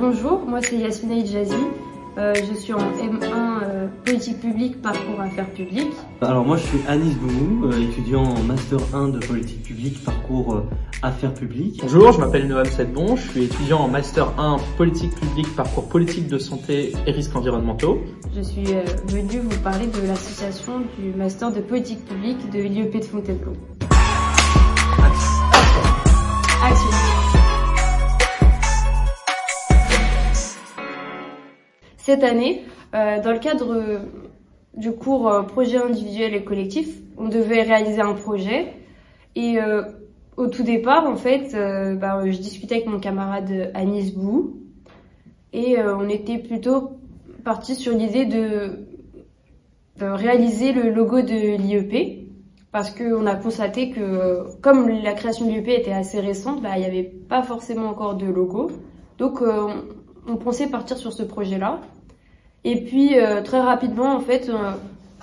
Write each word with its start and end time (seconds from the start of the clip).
bonjour, 0.00 0.40
moi 0.46 0.60
c'est 0.62 0.76
Yasmina 0.76 1.16
Idjazi. 1.16 1.54
Euh, 2.18 2.34
je 2.34 2.58
suis 2.58 2.72
en 2.72 2.78
M1 2.78 3.22
euh, 3.62 3.86
politique 4.04 4.40
publique, 4.40 4.82
parcours 4.82 5.20
affaires 5.20 5.48
publiques. 5.50 5.92
Alors 6.22 6.44
moi 6.44 6.56
je 6.56 6.62
suis 6.62 6.78
Anis 6.88 7.14
Boumou, 7.14 7.66
euh, 7.66 7.88
étudiant 7.88 8.24
en 8.24 8.42
master 8.42 8.78
1 8.92 9.08
de 9.10 9.18
politique 9.24 9.62
publique, 9.62 10.02
parcours 10.04 10.54
euh, 10.54 10.62
affaires 11.02 11.32
publiques. 11.32 11.80
Bonjour, 11.82 12.12
je 12.12 12.18
m'appelle 12.18 12.48
Noam 12.48 12.64
Sedbon, 12.64 13.14
je 13.14 13.28
suis 13.28 13.44
étudiant 13.44 13.80
en 13.80 13.88
master 13.88 14.32
1 14.38 14.56
politique 14.76 15.14
publique, 15.14 15.54
parcours 15.54 15.88
politique 15.88 16.26
de 16.26 16.38
santé 16.38 16.92
et 17.06 17.12
risques 17.12 17.36
environnementaux. 17.36 18.00
Je 18.34 18.40
suis 18.40 18.74
euh, 18.74 18.82
venue 19.06 19.38
vous 19.38 19.60
parler 19.60 19.86
de 19.86 20.06
l'association 20.08 20.80
du 20.98 21.12
master 21.16 21.52
de 21.52 21.60
politique 21.60 22.04
publique 22.06 22.50
de 22.50 22.58
l'IEP 22.58 22.98
de 22.98 23.04
Fontainebleau. 23.04 23.52
Action. 26.62 27.19
Cette 32.10 32.24
année, 32.24 32.64
euh, 32.92 33.22
dans 33.22 33.30
le 33.30 33.38
cadre 33.38 34.00
du 34.74 34.90
cours 34.90 35.28
euh, 35.28 35.42
projet 35.42 35.76
individuel 35.76 36.34
et 36.34 36.42
collectif, 36.42 36.88
on 37.16 37.28
devait 37.28 37.62
réaliser 37.62 38.00
un 38.00 38.14
projet. 38.14 38.74
Et 39.36 39.60
euh, 39.60 39.82
au 40.36 40.48
tout 40.48 40.64
départ, 40.64 41.06
en 41.06 41.14
fait, 41.14 41.54
bah, 42.00 42.28
je 42.28 42.36
discutais 42.36 42.74
avec 42.74 42.88
mon 42.88 42.98
camarade 42.98 43.70
Anis 43.74 44.12
Bou. 44.12 44.56
Et 45.52 45.76
on 45.80 46.08
était 46.08 46.38
plutôt 46.38 46.98
parti 47.44 47.76
sur 47.76 47.96
l'idée 47.96 48.24
de, 48.24 48.88
réaliser 50.00 50.72
le 50.72 50.90
logo 50.90 51.22
de 51.22 51.58
l'IEP. 51.58 52.28
Parce 52.72 52.90
qu'on 52.90 53.24
a 53.26 53.36
constaté 53.36 53.90
que, 53.90 54.60
comme 54.62 54.88
la 54.88 55.12
création 55.12 55.46
de 55.46 55.52
l'IEP 55.52 55.68
était 55.68 55.92
assez 55.92 56.18
récente, 56.18 56.60
bah, 56.60 56.70
il 56.74 56.80
n'y 56.80 56.86
avait 56.86 57.04
pas 57.04 57.44
forcément 57.44 57.86
encore 57.86 58.16
de 58.16 58.26
logo. 58.26 58.68
Donc, 59.16 59.42
on, 59.42 59.84
on 60.26 60.36
pensait 60.36 60.66
partir 60.66 60.96
sur 60.96 61.12
ce 61.12 61.22
projet-là. 61.22 61.80
Et 62.64 62.84
puis 62.84 63.18
euh, 63.18 63.42
très 63.42 63.60
rapidement, 63.60 64.14
en 64.14 64.20
fait, 64.20 64.48
euh, 64.48 64.72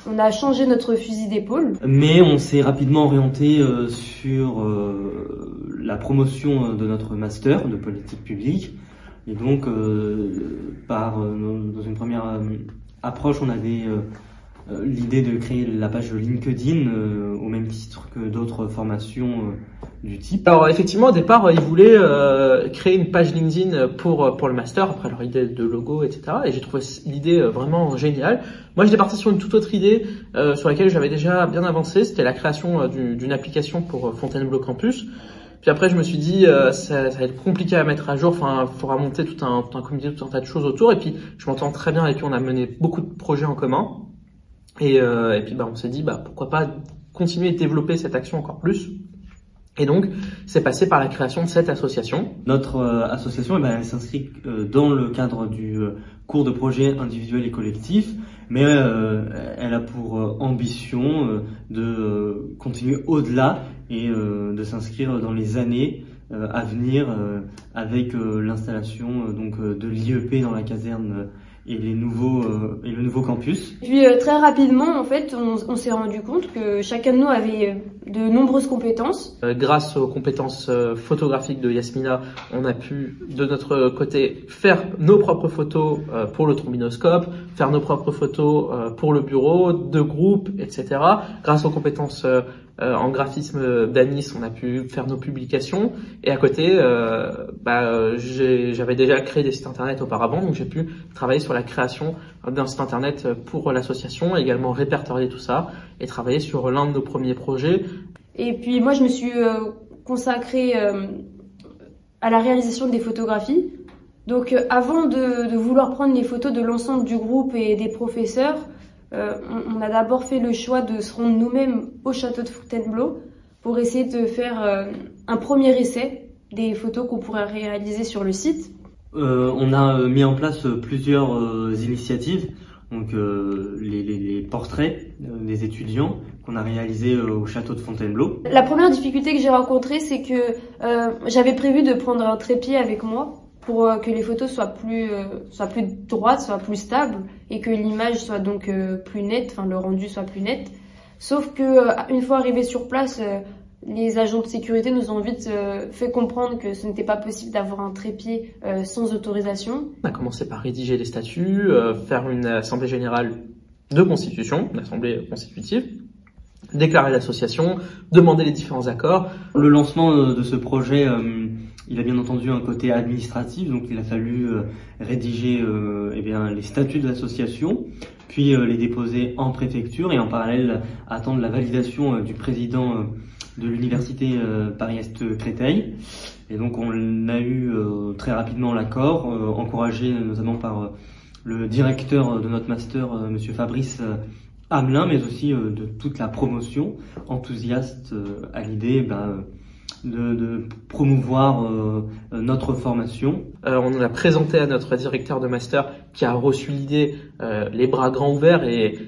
on 0.09 0.17
a 0.19 0.31
changé 0.31 0.65
notre 0.65 0.95
fusil 0.95 1.27
d'épaule. 1.27 1.73
Mais 1.85 2.21
on 2.21 2.37
s'est 2.37 2.61
rapidement 2.61 3.05
orienté 3.05 3.59
euh, 3.59 3.89
sur 3.89 4.61
euh, 4.61 5.75
la 5.79 5.97
promotion 5.97 6.73
de 6.73 6.87
notre 6.87 7.15
master 7.15 7.67
de 7.67 7.75
politique 7.75 8.23
publique. 8.23 8.73
Et 9.27 9.33
donc, 9.33 9.67
euh, 9.67 10.79
par 10.87 11.21
euh, 11.21 11.71
dans 11.75 11.81
une 11.81 11.95
première 11.95 12.25
euh, 12.25 12.39
approche, 13.03 13.41
on 13.41 13.49
avait 13.49 13.83
euh, 13.85 13.97
euh, 13.97 14.01
l'idée 14.83 15.21
de 15.21 15.37
créer 15.37 15.65
la 15.65 15.87
page 15.89 16.13
LinkedIn 16.13 16.89
euh, 16.89 17.35
au 17.35 17.47
même 17.47 17.67
titre 17.67 18.09
que 18.13 18.19
d'autres 18.19 18.67
formations 18.67 19.29
euh, 19.29 19.87
du 20.03 20.19
type. 20.19 20.47
Alors 20.47 20.67
effectivement, 20.67 21.07
au 21.07 21.11
départ, 21.11 21.45
euh, 21.45 21.53
ils 21.53 21.59
voulaient 21.59 21.95
euh, 21.97 22.67
créer 22.69 22.95
une 22.95 23.11
page 23.11 23.33
LinkedIn 23.33 23.87
pour, 23.89 24.25
euh, 24.25 24.31
pour 24.31 24.47
le 24.47 24.53
master, 24.53 24.83
après 24.89 25.09
leur 25.09 25.23
idée 25.23 25.47
de 25.47 25.63
logo, 25.63 26.03
etc. 26.03 26.21
Et 26.45 26.51
j'ai 26.51 26.61
trouvé 26.61 26.83
l'idée 27.05 27.39
euh, 27.39 27.49
vraiment 27.49 27.95
géniale. 27.97 28.41
Moi, 28.75 28.85
j'étais 28.85 28.97
parti 28.97 29.15
sur 29.15 29.31
une 29.31 29.37
toute 29.37 29.53
autre 29.53 29.73
idée 29.73 30.05
euh, 30.35 30.55
sur 30.55 30.69
laquelle 30.69 30.89
j'avais 30.89 31.09
déjà 31.09 31.45
bien 31.47 31.63
avancé, 31.63 32.03
c'était 32.03 32.23
la 32.23 32.33
création 32.33 32.81
euh, 32.81 32.87
du- 32.87 33.15
d'une 33.15 33.31
application 33.31 33.81
pour 33.81 34.07
euh, 34.07 34.11
Fontainebleau 34.11 34.59
Campus. 34.59 35.05
Puis 35.61 35.71
après, 35.71 35.89
je 35.89 35.95
me 35.95 36.03
suis 36.03 36.17
dit, 36.17 36.45
euh, 36.45 36.71
ça, 36.71 37.09
va 37.09 37.23
être 37.23 37.35
compliqué 37.43 37.75
à 37.75 37.83
mettre 37.83 38.09
à 38.09 38.15
jour. 38.15 38.31
Enfin, 38.31 38.65
il 38.71 38.79
faudra 38.79 38.97
monter 38.97 39.25
tout 39.25 39.43
un, 39.43 39.63
tout 39.63 39.77
un 39.77 39.81
comité, 39.81 40.13
tout 40.13 40.23
un 40.25 40.29
tas 40.29 40.39
de 40.39 40.45
choses 40.45 40.65
autour. 40.65 40.91
Et 40.91 40.99
puis, 40.99 41.15
je 41.37 41.45
m'entends 41.47 41.71
très 41.71 41.91
bien 41.91 42.03
avec 42.03 42.17
lui. 42.17 42.25
On 42.25 42.33
a 42.33 42.39
mené 42.39 42.67
beaucoup 42.79 43.01
de 43.01 43.13
projets 43.13 43.45
en 43.45 43.55
commun. 43.55 44.06
Et, 44.79 45.01
euh, 45.01 45.37
et 45.37 45.43
puis, 45.43 45.55
bah, 45.55 45.67
on 45.71 45.75
s'est 45.75 45.89
dit, 45.89 46.03
bah, 46.03 46.21
pourquoi 46.23 46.49
pas 46.49 46.67
continuer 47.13 47.49
et 47.49 47.53
développer 47.53 47.97
cette 47.97 48.15
action 48.15 48.37
encore 48.37 48.59
plus. 48.59 48.91
Et 49.79 49.85
donc, 49.85 50.07
c'est 50.45 50.63
passé 50.63 50.89
par 50.89 50.99
la 50.99 51.07
création 51.07 51.43
de 51.43 51.47
cette 51.47 51.69
association. 51.69 52.35
Notre 52.45 52.77
euh, 52.77 53.07
association, 53.07 53.57
eh 53.57 53.61
ben, 53.61 53.77
elle 53.77 53.85
s'inscrit 53.85 54.29
euh, 54.45 54.65
dans 54.65 54.89
le 54.89 55.09
cadre 55.09 55.47
du 55.47 55.77
euh, 55.77 55.97
cours 56.25 56.43
de 56.43 56.51
projet 56.51 56.97
individuel 56.97 57.45
et 57.45 57.51
collectif, 57.51 58.09
mais 58.49 58.61
elle 58.61 59.73
a 59.73 59.79
pour 59.79 60.41
ambition 60.41 61.41
de 61.69 62.55
continuer 62.59 63.03
au-delà 63.05 63.63
et 63.89 64.07
de 64.07 64.63
s'inscrire 64.63 65.19
dans 65.19 65.33
les 65.33 65.57
années 65.57 66.05
à 66.31 66.63
venir 66.63 67.07
avec 67.75 68.13
l'installation 68.13 69.31
donc 69.31 69.59
de 69.59 69.87
l'IEP 69.87 70.41
dans 70.41 70.51
la 70.51 70.63
caserne 70.63 71.27
et 71.67 71.77
les 71.77 71.93
nouveaux 71.93 72.43
euh, 72.43 72.81
et 72.83 72.91
le 72.91 73.01
nouveau 73.03 73.21
campus. 73.21 73.75
Puis 73.81 74.05
euh, 74.05 74.17
très 74.17 74.37
rapidement, 74.37 74.97
en 74.99 75.03
fait, 75.03 75.35
on, 75.37 75.55
on 75.69 75.75
s'est 75.75 75.91
rendu 75.91 76.21
compte 76.21 76.51
que 76.53 76.81
chacun 76.81 77.13
de 77.13 77.17
nous 77.17 77.27
avait 77.27 77.69
euh, 77.69 78.11
de 78.11 78.19
nombreuses 78.19 78.67
compétences. 78.67 79.37
Euh, 79.43 79.53
grâce 79.53 79.97
aux 79.97 80.07
compétences 80.07 80.67
euh, 80.69 80.95
photographiques 80.95 81.59
de 81.59 81.69
Yasmina, 81.69 82.21
on 82.53 82.63
a 82.65 82.73
pu, 82.73 83.17
de 83.29 83.45
notre 83.45 83.89
côté, 83.89 84.45
faire 84.47 84.85
nos 84.97 85.17
propres 85.17 85.49
photos 85.49 85.99
euh, 86.13 86.25
pour 86.25 86.47
le 86.47 86.55
trombinoscope, 86.55 87.27
faire 87.55 87.71
nos 87.71 87.81
propres 87.81 88.11
photos 88.11 88.69
euh, 88.71 88.89
pour 88.89 89.13
le 89.13 89.21
bureau, 89.21 89.73
de 89.73 90.01
groupe, 90.01 90.49
etc. 90.59 90.99
Grâce 91.43 91.65
aux 91.65 91.69
compétences 91.69 92.25
euh, 92.79 92.95
en 92.95 93.09
graphisme 93.09 93.87
d'Anis, 93.87 94.33
on 94.37 94.43
a 94.43 94.49
pu 94.49 94.87
faire 94.89 95.07
nos 95.07 95.17
publications. 95.17 95.93
Et 96.23 96.31
à 96.31 96.37
côté, 96.37 96.69
euh, 96.71 97.47
bah, 97.61 98.15
j'avais 98.17 98.95
déjà 98.95 99.19
créé 99.21 99.43
des 99.43 99.51
sites 99.51 99.67
internet 99.67 100.01
auparavant, 100.01 100.41
donc 100.41 100.53
j'ai 100.53 100.65
pu 100.65 100.89
travailler 101.15 101.39
sur 101.39 101.53
la 101.53 101.63
création 101.63 102.15
d'un 102.47 102.67
site 102.67 102.79
internet 102.79 103.33
pour 103.45 103.71
l'association, 103.71 104.35
également 104.35 104.71
répertorier 104.71 105.27
tout 105.27 105.39
ça 105.39 105.71
et 105.99 106.07
travailler 106.07 106.39
sur 106.39 106.69
l'un 106.69 106.85
de 106.85 106.91
nos 106.91 107.01
premiers 107.01 107.33
projets 107.33 107.83
Et 108.35 108.53
puis 108.53 108.79
moi, 108.79 108.93
je 108.93 109.03
me 109.03 109.07
suis 109.07 109.31
euh, 109.35 109.71
consacrée 110.05 110.77
euh, 110.77 111.07
à 112.21 112.29
la 112.29 112.39
réalisation 112.39 112.87
des 112.87 112.99
photographies. 112.99 113.73
Donc 114.27 114.53
avant 114.69 115.05
de 115.05 115.55
vouloir 115.55 115.91
prendre 115.91 116.13
les 116.13 116.23
photos 116.23 116.51
de 116.51 116.61
l'ensemble 116.61 117.05
du 117.05 117.17
groupe 117.17 117.55
et 117.55 117.75
des 117.75 117.87
professeurs, 117.89 118.57
euh, 119.13 119.35
on, 119.49 119.77
on 119.77 119.81
a 119.81 119.89
d'abord 119.89 120.23
fait 120.25 120.39
le 120.39 120.51
choix 120.53 120.81
de 120.81 120.99
se 121.01 121.13
rendre 121.13 121.37
nous-mêmes 121.37 121.89
au 122.03 122.13
château 122.13 122.41
de 122.43 122.49
Fontainebleau 122.49 123.19
pour 123.61 123.79
essayer 123.79 124.05
de 124.05 124.25
faire 124.25 124.61
euh, 124.61 124.85
un 125.27 125.37
premier 125.37 125.77
essai 125.79 126.29
des 126.51 126.73
photos 126.73 127.07
qu'on 127.09 127.17
pourrait 127.19 127.45
réaliser 127.45 128.03
sur 128.03 128.23
le 128.23 128.31
site. 128.31 128.71
Euh, 129.15 129.51
on 129.55 129.73
a 129.73 130.07
mis 130.07 130.23
en 130.23 130.35
place 130.35 130.65
plusieurs 130.81 131.29
initiatives, 131.73 132.49
donc 132.91 133.11
les, 133.13 134.03
les- 134.03 134.19
les 134.19 134.41
portraits 134.43 135.07
des 135.19 135.63
étudiants 135.65 136.17
qu'on 136.45 136.55
a 136.55 136.61
réalisés 136.61 137.17
au 137.17 137.45
château 137.45 137.73
de 137.73 137.79
Fontainebleau. 137.79 138.41
La 138.49 138.61
première 138.63 138.89
difficulté 138.89 139.33
que 139.33 139.41
j'ai 139.41 139.49
rencontrée, 139.49 139.99
c'est 139.99 140.21
que 140.21 140.55
j'avais 141.27 141.55
prévu 141.55 141.83
de 141.83 141.93
prendre 141.93 142.25
un 142.25 142.37
trépied 142.37 142.77
avec 142.77 143.03
moi 143.03 143.33
pour 143.67 143.85
euh, 143.85 143.97
que 143.97 144.09
les 144.09 144.23
photos 144.23 144.49
soient 144.49 144.73
plus, 144.73 145.11
euh, 145.11 145.25
soient 145.51 145.67
plus 145.67 145.83
droites, 145.83 146.41
soient 146.41 146.57
plus 146.57 146.77
stables 146.77 147.17
et 147.51 147.61
que 147.61 147.69
l'image 147.69 148.15
soit 148.15 148.39
donc 148.39 148.67
euh, 148.67 148.97
plus 148.97 149.21
nette, 149.21 149.49
enfin 149.51 149.67
le 149.67 149.77
rendu 149.77 150.09
soit 150.09 150.23
plus 150.23 150.41
net. 150.41 150.71
Sauf 151.19 151.53
que 151.53 152.11
une 152.11 152.21
fois 152.23 152.37
arrivé 152.37 152.63
sur 152.63 152.87
place, 152.87 153.21
les 153.85 154.17
agents 154.17 154.41
de 154.41 154.47
sécurité 154.47 154.91
nous 154.91 155.11
ont 155.11 155.19
vite 155.19 155.47
euh, 155.47 155.87
fait 155.91 156.11
comprendre 156.11 156.57
que 156.57 156.73
ce 156.73 156.87
n'était 156.87 157.03
pas 157.03 157.17
possible 157.17 157.51
d'avoir 157.51 157.81
un 157.81 157.91
trépied 157.91 158.55
euh, 158.65 158.83
sans 158.83 159.13
autorisation. 159.13 159.89
On 160.03 160.07
a 160.07 160.11
commencé 160.11 160.47
par 160.47 160.59
rédiger 160.59 160.97
les 160.97 161.05
statuts, 161.05 161.69
euh, 161.69 161.93
faire 161.93 162.29
une 162.29 162.45
assemblée 162.45 162.87
générale 162.87 163.33
de 163.91 164.01
constitution, 164.01 164.69
une 164.73 164.79
assemblée 164.79 165.25
constitutive, 165.29 165.85
déclarer 166.73 167.11
l'association, 167.11 167.77
demander 168.11 168.43
les 168.43 168.51
différents 168.51 168.87
accords. 168.87 169.29
Le 169.55 169.69
lancement 169.69 170.11
de 170.33 170.43
ce 170.43 170.55
projet, 170.55 171.07
euh, 171.07 171.46
il 171.89 171.99
a 171.99 172.03
bien 172.03 172.17
entendu 172.17 172.49
un 172.49 172.59
côté 172.59 172.91
administratif, 172.91 173.69
donc 173.69 173.83
il 173.89 173.97
a 173.97 174.03
fallu 174.03 174.49
euh, 174.49 174.63
rédiger 174.99 175.61
euh, 175.61 176.11
eh 176.15 176.21
bien, 176.21 176.51
les 176.51 176.61
statuts 176.61 176.99
de 176.99 177.07
l'association, 177.07 177.85
puis 178.27 178.53
euh, 178.53 178.65
les 178.65 178.77
déposer 178.77 179.33
en 179.37 179.51
préfecture 179.51 180.11
et 180.11 180.19
en 180.19 180.27
parallèle 180.27 180.81
attendre 181.07 181.41
la 181.41 181.49
validation 181.49 182.19
du 182.19 182.33
président 182.33 183.05
de 183.57 183.67
l'université 183.67 184.37
Paris-Est 184.77 185.35
Créteil. 185.37 185.95
Et 186.51 186.57
donc 186.57 186.77
on 186.77 187.27
a 187.27 187.39
eu 187.39 187.71
très 188.15 188.31
rapidement 188.31 188.73
l'accord, 188.73 189.25
encouragé 189.57 190.11
notamment 190.11 190.57
par 190.57 190.91
le 191.43 191.67
directeur 191.67 192.39
de 192.39 192.47
notre 192.47 192.69
master, 192.69 193.11
Monsieur 193.31 193.53
Fabrice 193.53 193.99
Hamelin, 194.69 195.07
mais 195.07 195.23
aussi 195.23 195.49
de 195.49 195.85
toute 195.97 196.19
la 196.19 196.27
promotion, 196.27 196.97
enthousiaste 197.27 198.13
à 198.53 198.61
l'idée 198.61 199.01
ben, 199.01 199.43
de, 200.03 200.33
de 200.33 200.67
promouvoir 200.87 201.65
euh, 201.65 202.09
notre 202.31 202.73
formation. 202.73 203.45
Euh, 203.65 203.77
on 203.77 203.89
l'a 203.89 204.09
présenté 204.09 204.59
à 204.59 204.67
notre 204.67 204.95
directeur 204.95 205.39
de 205.39 205.47
master 205.47 205.91
qui 206.13 206.25
a 206.25 206.33
reçu 206.33 206.71
l'idée 206.71 207.15
euh, 207.41 207.69
les 207.69 207.87
bras 207.87 208.09
grands 208.09 208.33
ouverts 208.33 208.63
et, 208.63 208.99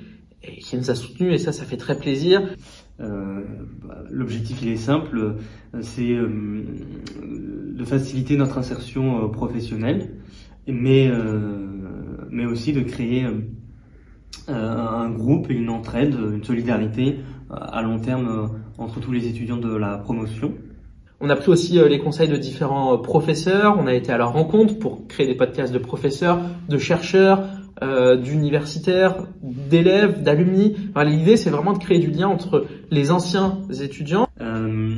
et 0.43 0.57
qui 0.57 0.77
nous 0.77 0.89
a 0.89 0.95
soutenus 0.95 1.33
et 1.33 1.37
ça, 1.37 1.51
ça 1.51 1.65
fait 1.65 1.77
très 1.77 1.97
plaisir. 1.97 2.41
Euh, 2.99 3.43
bah, 3.87 4.03
L'objectif 4.09 4.61
il 4.61 4.69
est 4.69 4.77
simple, 4.77 5.35
c'est 5.81 6.11
euh, 6.11 6.63
de 7.73 7.85
faciliter 7.85 8.35
notre 8.35 8.57
insertion 8.57 9.23
euh, 9.23 9.27
professionnelle, 9.29 10.09
mais, 10.67 11.07
euh, 11.09 11.67
mais 12.29 12.45
aussi 12.45 12.73
de 12.73 12.81
créer 12.81 13.25
euh, 13.25 13.41
un 14.47 15.09
groupe 15.09 15.49
une 15.49 15.69
entraide, 15.69 16.15
une 16.33 16.43
solidarité 16.43 17.19
à 17.49 17.81
long 17.81 17.99
terme 17.99 18.51
entre 18.77 18.99
tous 18.99 19.11
les 19.11 19.27
étudiants 19.27 19.57
de 19.57 19.75
la 19.75 19.97
promotion. 19.97 20.53
On 21.21 21.29
a 21.29 21.35
pris 21.35 21.49
aussi 21.49 21.73
les 21.73 21.99
conseils 21.99 22.29
de 22.29 22.37
différents 22.37 22.97
professeurs, 22.97 23.77
on 23.77 23.87
a 23.87 23.93
été 23.93 24.11
à 24.11 24.17
leur 24.17 24.33
rencontre 24.33 24.79
pour 24.79 25.05
créer 25.07 25.27
des 25.27 25.35
podcasts 25.35 25.73
de 25.73 25.79
professeurs, 25.79 26.39
de 26.69 26.77
chercheurs, 26.77 27.43
euh, 27.81 28.17
d'universitaires, 28.17 29.25
d'élèves, 29.41 30.21
d'alumni. 30.21 30.75
L'idée, 31.05 31.37
c'est 31.37 31.49
vraiment 31.49 31.73
de 31.73 31.77
créer 31.77 31.99
du 31.99 32.11
lien 32.11 32.27
entre 32.27 32.65
les 32.91 33.11
anciens 33.11 33.59
étudiants. 33.81 34.27
Euh, 34.41 34.95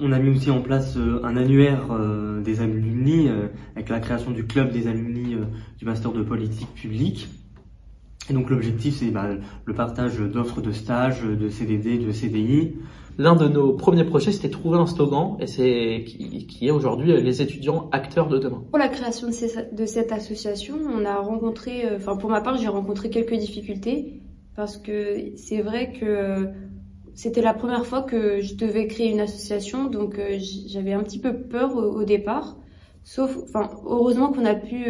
on 0.00 0.12
a 0.12 0.18
mis 0.18 0.30
aussi 0.30 0.50
en 0.50 0.60
place 0.60 0.96
euh, 0.96 1.20
un 1.24 1.36
annuaire 1.36 1.86
euh, 1.90 2.40
des 2.40 2.60
alumni 2.60 3.28
avec 3.74 3.88
la 3.88 4.00
création 4.00 4.30
du 4.30 4.44
club 4.44 4.72
des 4.72 4.88
alumni 4.88 5.36
du 5.78 5.84
master 5.84 6.12
de 6.12 6.22
politique 6.22 6.72
publique. 6.74 7.28
Et 8.28 8.32
donc 8.32 8.50
l'objectif, 8.50 8.96
c'est 8.96 9.10
bah, 9.10 9.28
le 9.64 9.74
partage 9.74 10.18
d'offres 10.18 10.60
de 10.60 10.72
stage, 10.72 11.22
de 11.22 11.48
CDD, 11.48 11.98
de 11.98 12.10
CDI. 12.10 12.74
L'un 13.18 13.34
de 13.34 13.48
nos 13.48 13.72
premiers 13.72 14.04
projets, 14.04 14.30
c'était 14.30 14.50
trouver 14.50 14.78
un 14.78 14.86
slogan, 14.86 15.36
et 15.40 15.46
c'est 15.46 16.04
qui, 16.06 16.66
est 16.66 16.70
aujourd'hui 16.70 17.18
les 17.22 17.40
étudiants 17.40 17.88
acteurs 17.90 18.28
de 18.28 18.38
demain. 18.38 18.62
Pour 18.70 18.78
la 18.78 18.88
création 18.88 19.28
de, 19.28 19.86
cette 19.86 20.12
association, 20.12 20.76
on 20.94 21.04
a 21.06 21.16
rencontré, 21.16 21.86
euh, 21.86 21.96
enfin 21.96 22.16
pour 22.16 22.28
ma 22.28 22.42
part, 22.42 22.58
j'ai 22.58 22.68
rencontré 22.68 23.08
quelques 23.08 23.34
difficultés 23.34 24.20
parce 24.54 24.76
que 24.76 25.34
c'est 25.36 25.62
vrai 25.62 25.92
que 25.92 26.04
euh, 26.04 26.46
c'était 27.14 27.40
la 27.40 27.54
première 27.54 27.86
fois 27.86 28.02
que 28.02 28.40
je 28.40 28.54
devais 28.54 28.86
créer 28.86 29.10
une 29.10 29.20
association, 29.20 29.86
donc 29.86 30.18
euh, 30.18 30.38
j'avais 30.66 30.92
un 30.92 31.02
petit 31.02 31.18
peu 31.18 31.42
peur 31.42 31.74
au, 31.74 32.04
départ. 32.04 32.58
Sauf, 33.02 33.34
enfin, 33.44 33.70
heureusement 33.86 34.30
qu'on 34.32 34.44
a 34.44 34.54
pu 34.54 34.86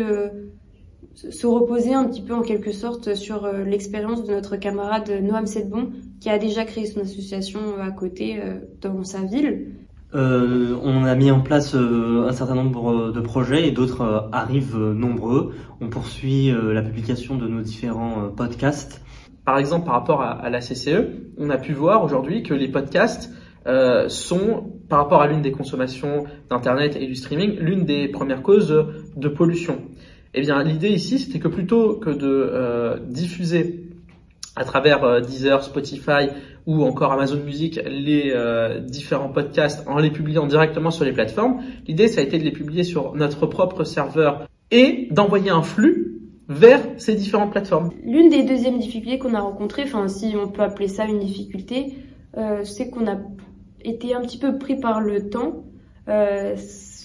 se 1.17 1.47
reposer 1.47 1.95
un 1.95 2.05
petit 2.05 2.21
peu 2.21 2.35
en 2.35 2.43
quelque 2.43 2.73
sorte 2.73 3.15
sur 3.15 3.45
euh, 3.45 3.65
l'expérience 3.65 4.25
de 4.25 4.35
notre 4.35 4.57
camarade 4.57 5.11
Noam 5.23 5.47
Sedbon 5.47 5.91
qui 6.21 6.29
a 6.29 6.39
déjà 6.39 6.65
créé 6.65 6.85
son 6.85 7.01
association 7.01 7.61
à 7.81 7.91
côté 7.91 8.39
euh, 8.39 8.59
dans 8.83 9.03
sa 9.03 9.23
ville. 9.23 9.73
Euh, 10.15 10.77
on 10.83 11.05
a 11.05 11.15
mis 11.15 11.31
en 11.31 11.41
place 11.41 11.75
un 11.75 12.33
certain 12.33 12.55
nombre 12.55 13.13
de 13.13 13.21
projets 13.21 13.67
et 13.67 13.71
d'autres 13.71 14.29
arrivent 14.31 14.77
nombreux. 14.77 15.53
On 15.81 15.89
poursuit 15.89 16.51
la 16.53 16.81
publication 16.83 17.37
de 17.37 17.49
nos 17.49 17.61
différents 17.61 18.29
podcasts. 18.29 19.03
Par 19.45 19.59
exemple, 19.59 19.85
par 19.85 19.95
rapport 19.95 20.23
à, 20.23 20.31
à, 20.31 20.49
la 20.49 20.61
CCE, 20.61 21.09
on 21.39 21.51
a 21.51 21.59
pu 21.59 21.73
voir 21.73 22.05
aujourd'hui 22.05 22.45
que 22.45 22.55
les 22.55 22.69
podcasts 22.69 23.31
sont, 24.09 24.73
par 24.89 25.01
rapport 25.01 25.21
à 25.21 25.27
l'une 25.27 25.43
des 25.43 25.51
consommations 25.51 26.25
d'Internet 26.49 26.97
et 26.99 27.07
du 27.07 27.17
streaming, 27.17 27.57
l'une 27.59 27.85
des 27.85 28.09
premières 28.09 28.43
causes 28.43 28.87
de 29.17 29.29
pollution. 29.29 29.83
Eh 30.35 30.41
bien, 30.41 30.63
l'idée 30.63 30.91
ici, 30.91 31.19
c'était 31.19 31.39
que 31.39 31.49
plutôt 31.49 31.95
que 31.95 32.11
de 32.11 32.27
euh, 32.27 32.99
diffuser 33.01 33.85
à 34.55 34.65
travers 34.65 35.05
euh, 35.05 35.21
Deezer, 35.21 35.63
Spotify 35.63 36.29
ou 36.67 36.83
encore 36.85 37.13
Amazon 37.13 37.43
Music 37.45 37.81
les 37.87 38.33
euh, 38.35 38.81
différents 38.81 39.29
podcasts 39.29 39.87
en 39.87 39.99
les 39.99 40.11
publiant 40.11 40.47
directement 40.47 40.91
sur 40.91 41.05
les 41.05 41.13
plateformes, 41.13 41.63
l'idée, 41.87 42.09
ça 42.09 42.21
a 42.21 42.25
été 42.25 42.39
de 42.39 42.45
les 42.45 42.51
publier 42.51 42.85
sur 42.85 43.15
notre 43.15 43.47
propre 43.47 43.85
serveur 43.85 44.49
et 44.71 45.09
d'envoyer 45.11 45.51
un 45.51 45.63
flux 45.63 46.21
vers 46.49 46.81
ces 46.99 47.15
différentes 47.15 47.53
plateformes. 47.53 47.91
L'une 48.05 48.29
des 48.29 48.43
deuxièmes 48.43 48.79
difficultés 48.79 49.19
qu'on 49.19 49.35
a 49.35 49.41
rencontrées, 49.41 49.83
enfin 49.85 50.09
si 50.09 50.35
on 50.37 50.49
peut 50.49 50.63
appeler 50.63 50.89
ça 50.89 51.05
une 51.05 51.19
difficulté, 51.19 51.95
c'est 52.65 52.91
qu'on 52.91 53.07
a 53.07 53.17
été 53.83 54.15
un 54.15 54.21
petit 54.21 54.39
peu 54.39 54.59
pris 54.59 54.79
par 54.79 55.01
le 55.01 55.29
temps. 55.29 55.65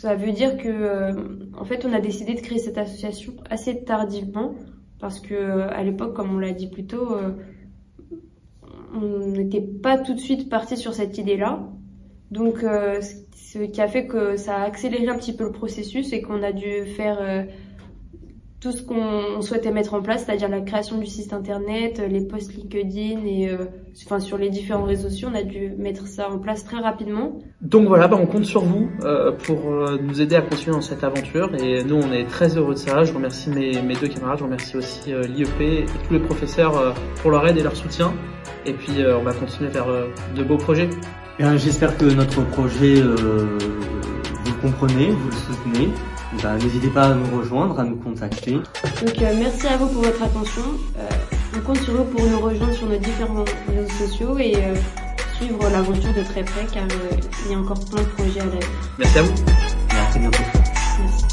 Ça 0.02 0.16
veut 0.16 0.32
dire 0.32 0.58
que, 0.58 0.68
euh, 0.68 1.14
en 1.56 1.64
fait, 1.64 1.86
on 1.86 1.94
a 1.94 2.00
décidé 2.00 2.34
de 2.34 2.40
créer 2.40 2.58
cette 2.58 2.80
association 2.80 3.34
assez 3.52 3.84
tardivement 3.84 4.56
parce 5.00 5.20
que 5.20 5.36
euh, 5.36 5.70
à 5.70 5.84
l'époque, 5.84 6.16
comme 6.16 6.34
on 6.34 6.40
l'a 6.40 6.54
dit 6.54 6.72
plus 6.72 6.88
tôt, 6.88 7.14
euh, 7.14 7.34
on 8.96 9.28
n'était 9.28 9.62
pas 9.62 10.00
tout 10.00 10.16
de 10.16 10.20
suite 10.20 10.50
parti 10.50 10.76
sur 10.76 10.96
cette 10.96 11.20
idée-là. 11.20 11.70
Donc, 12.32 12.62
ce 12.62 13.60
qui 13.60 13.80
a 13.80 13.88
fait 13.88 14.08
que 14.08 14.38
ça 14.38 14.56
a 14.56 14.64
accéléré 14.64 15.08
un 15.08 15.18
petit 15.18 15.34
peu 15.36 15.44
le 15.44 15.52
processus 15.52 16.14
et 16.14 16.22
qu'on 16.24 16.42
a 16.42 16.52
dû 16.52 16.86
faire 16.98 17.46
tout 18.62 18.72
ce 18.72 18.84
qu'on 18.84 19.42
souhaitait 19.42 19.72
mettre 19.72 19.96
en 19.96 20.04
place, 20.04 20.26
c'est-à-dire 20.26 20.48
la 20.48 20.62
création 20.62 21.00
du 21.00 21.08
site 21.08 21.34
internet, 21.34 22.00
euh, 22.00 22.08
les 22.08 22.22
posts 22.22 22.54
LinkedIn 22.54 23.26
et 23.26 23.50
euh, 23.50 23.66
enfin 24.06 24.20
sur 24.20 24.38
les 24.38 24.52
différents 24.52 24.84
réseaux 24.84 25.10
sociaux, 25.10 25.30
on 25.32 25.36
a 25.36 25.42
dû 25.42 25.74
mettre 25.80 26.06
ça 26.06 26.30
en 26.30 26.38
place 26.38 26.64
très 26.64 26.80
rapidement. 26.80 27.40
Donc 27.62 27.88
voilà, 27.88 28.08
bah, 28.08 28.18
on 28.22 28.28
compte 28.28 28.46
sur 28.46 28.62
vous 28.62 28.88
euh, 29.04 29.32
pour 29.32 29.64
nous 30.00 30.22
aider 30.22 30.36
à 30.36 30.44
continuer 30.44 30.76
dans 30.76 30.82
cette 30.82 31.04
aventure 31.04 31.50
et 31.56 31.84
nous 31.84 31.96
on 31.96 32.12
est 32.12 32.26
très 32.26 32.56
heureux 32.56 32.76
de 32.76 32.80
ça. 32.80 33.04
Je 33.04 33.14
remercie 33.14 33.50
mes, 33.50 33.82
mes 33.82 33.96
deux 33.96 34.08
camarades, 34.08 34.38
je 34.38 34.44
remercie 34.44 34.78
aussi 34.78 35.12
l'IEP 35.12 35.62
et 35.62 35.86
tous 36.08 36.14
les 36.14 36.20
professeurs 36.20 36.94
pour 37.22 37.32
leur 37.32 37.48
aide 37.48 37.58
et 37.58 37.64
leur 37.64 37.76
soutien. 37.76 38.14
Et 38.68 38.74
puis 38.74 39.04
on 39.04 39.24
va 39.24 39.34
continuer 39.34 39.72
vers 39.72 39.88
de 40.36 40.44
beaux 40.44 40.58
projets. 40.58 40.90
J'espère 41.40 41.98
que 41.98 42.06
notre 42.06 42.46
projet 42.50 43.02
vous 43.02 44.54
le 44.54 44.62
comprenez, 44.62 45.10
vous 45.10 45.30
le 45.30 45.36
soutenez. 45.36 45.90
Bah, 46.42 46.56
n'hésitez 46.56 46.88
pas 46.88 47.08
à 47.08 47.14
nous 47.14 47.38
rejoindre, 47.38 47.80
à 47.80 47.84
nous 47.84 47.98
contacter. 47.98 48.54
Donc 48.54 49.22
euh, 49.22 49.36
merci 49.38 49.68
à 49.68 49.78
vous 49.78 49.88
pour 49.88 50.02
votre 50.02 50.24
attention. 50.24 50.62
Euh, 50.98 51.10
on 51.58 51.60
compte 51.62 51.82
sur 51.82 51.94
vous 51.94 52.06
pour 52.06 52.26
nous 52.26 52.40
rejoindre 52.40 52.74
sur 52.74 52.88
nos 52.88 52.98
différents 52.98 53.44
réseaux 53.68 54.08
sociaux 54.08 54.38
et 54.38 54.56
euh, 54.56 54.76
suivre 55.36 55.70
l'aventure 55.70 56.14
de 56.14 56.24
très 56.24 56.44
près 56.44 56.66
car 56.72 56.84
il 57.46 57.52
y 57.52 57.56
a 57.56 57.58
encore 57.58 57.80
plein 57.90 58.02
de 58.02 58.08
projets 58.08 58.40
à 58.40 58.46
l'œuvre. 58.46 58.68
Merci 58.98 59.20
à 59.20 59.22
vous. 59.24 59.34
Merci 59.94 60.20
bientôt. 60.20 61.31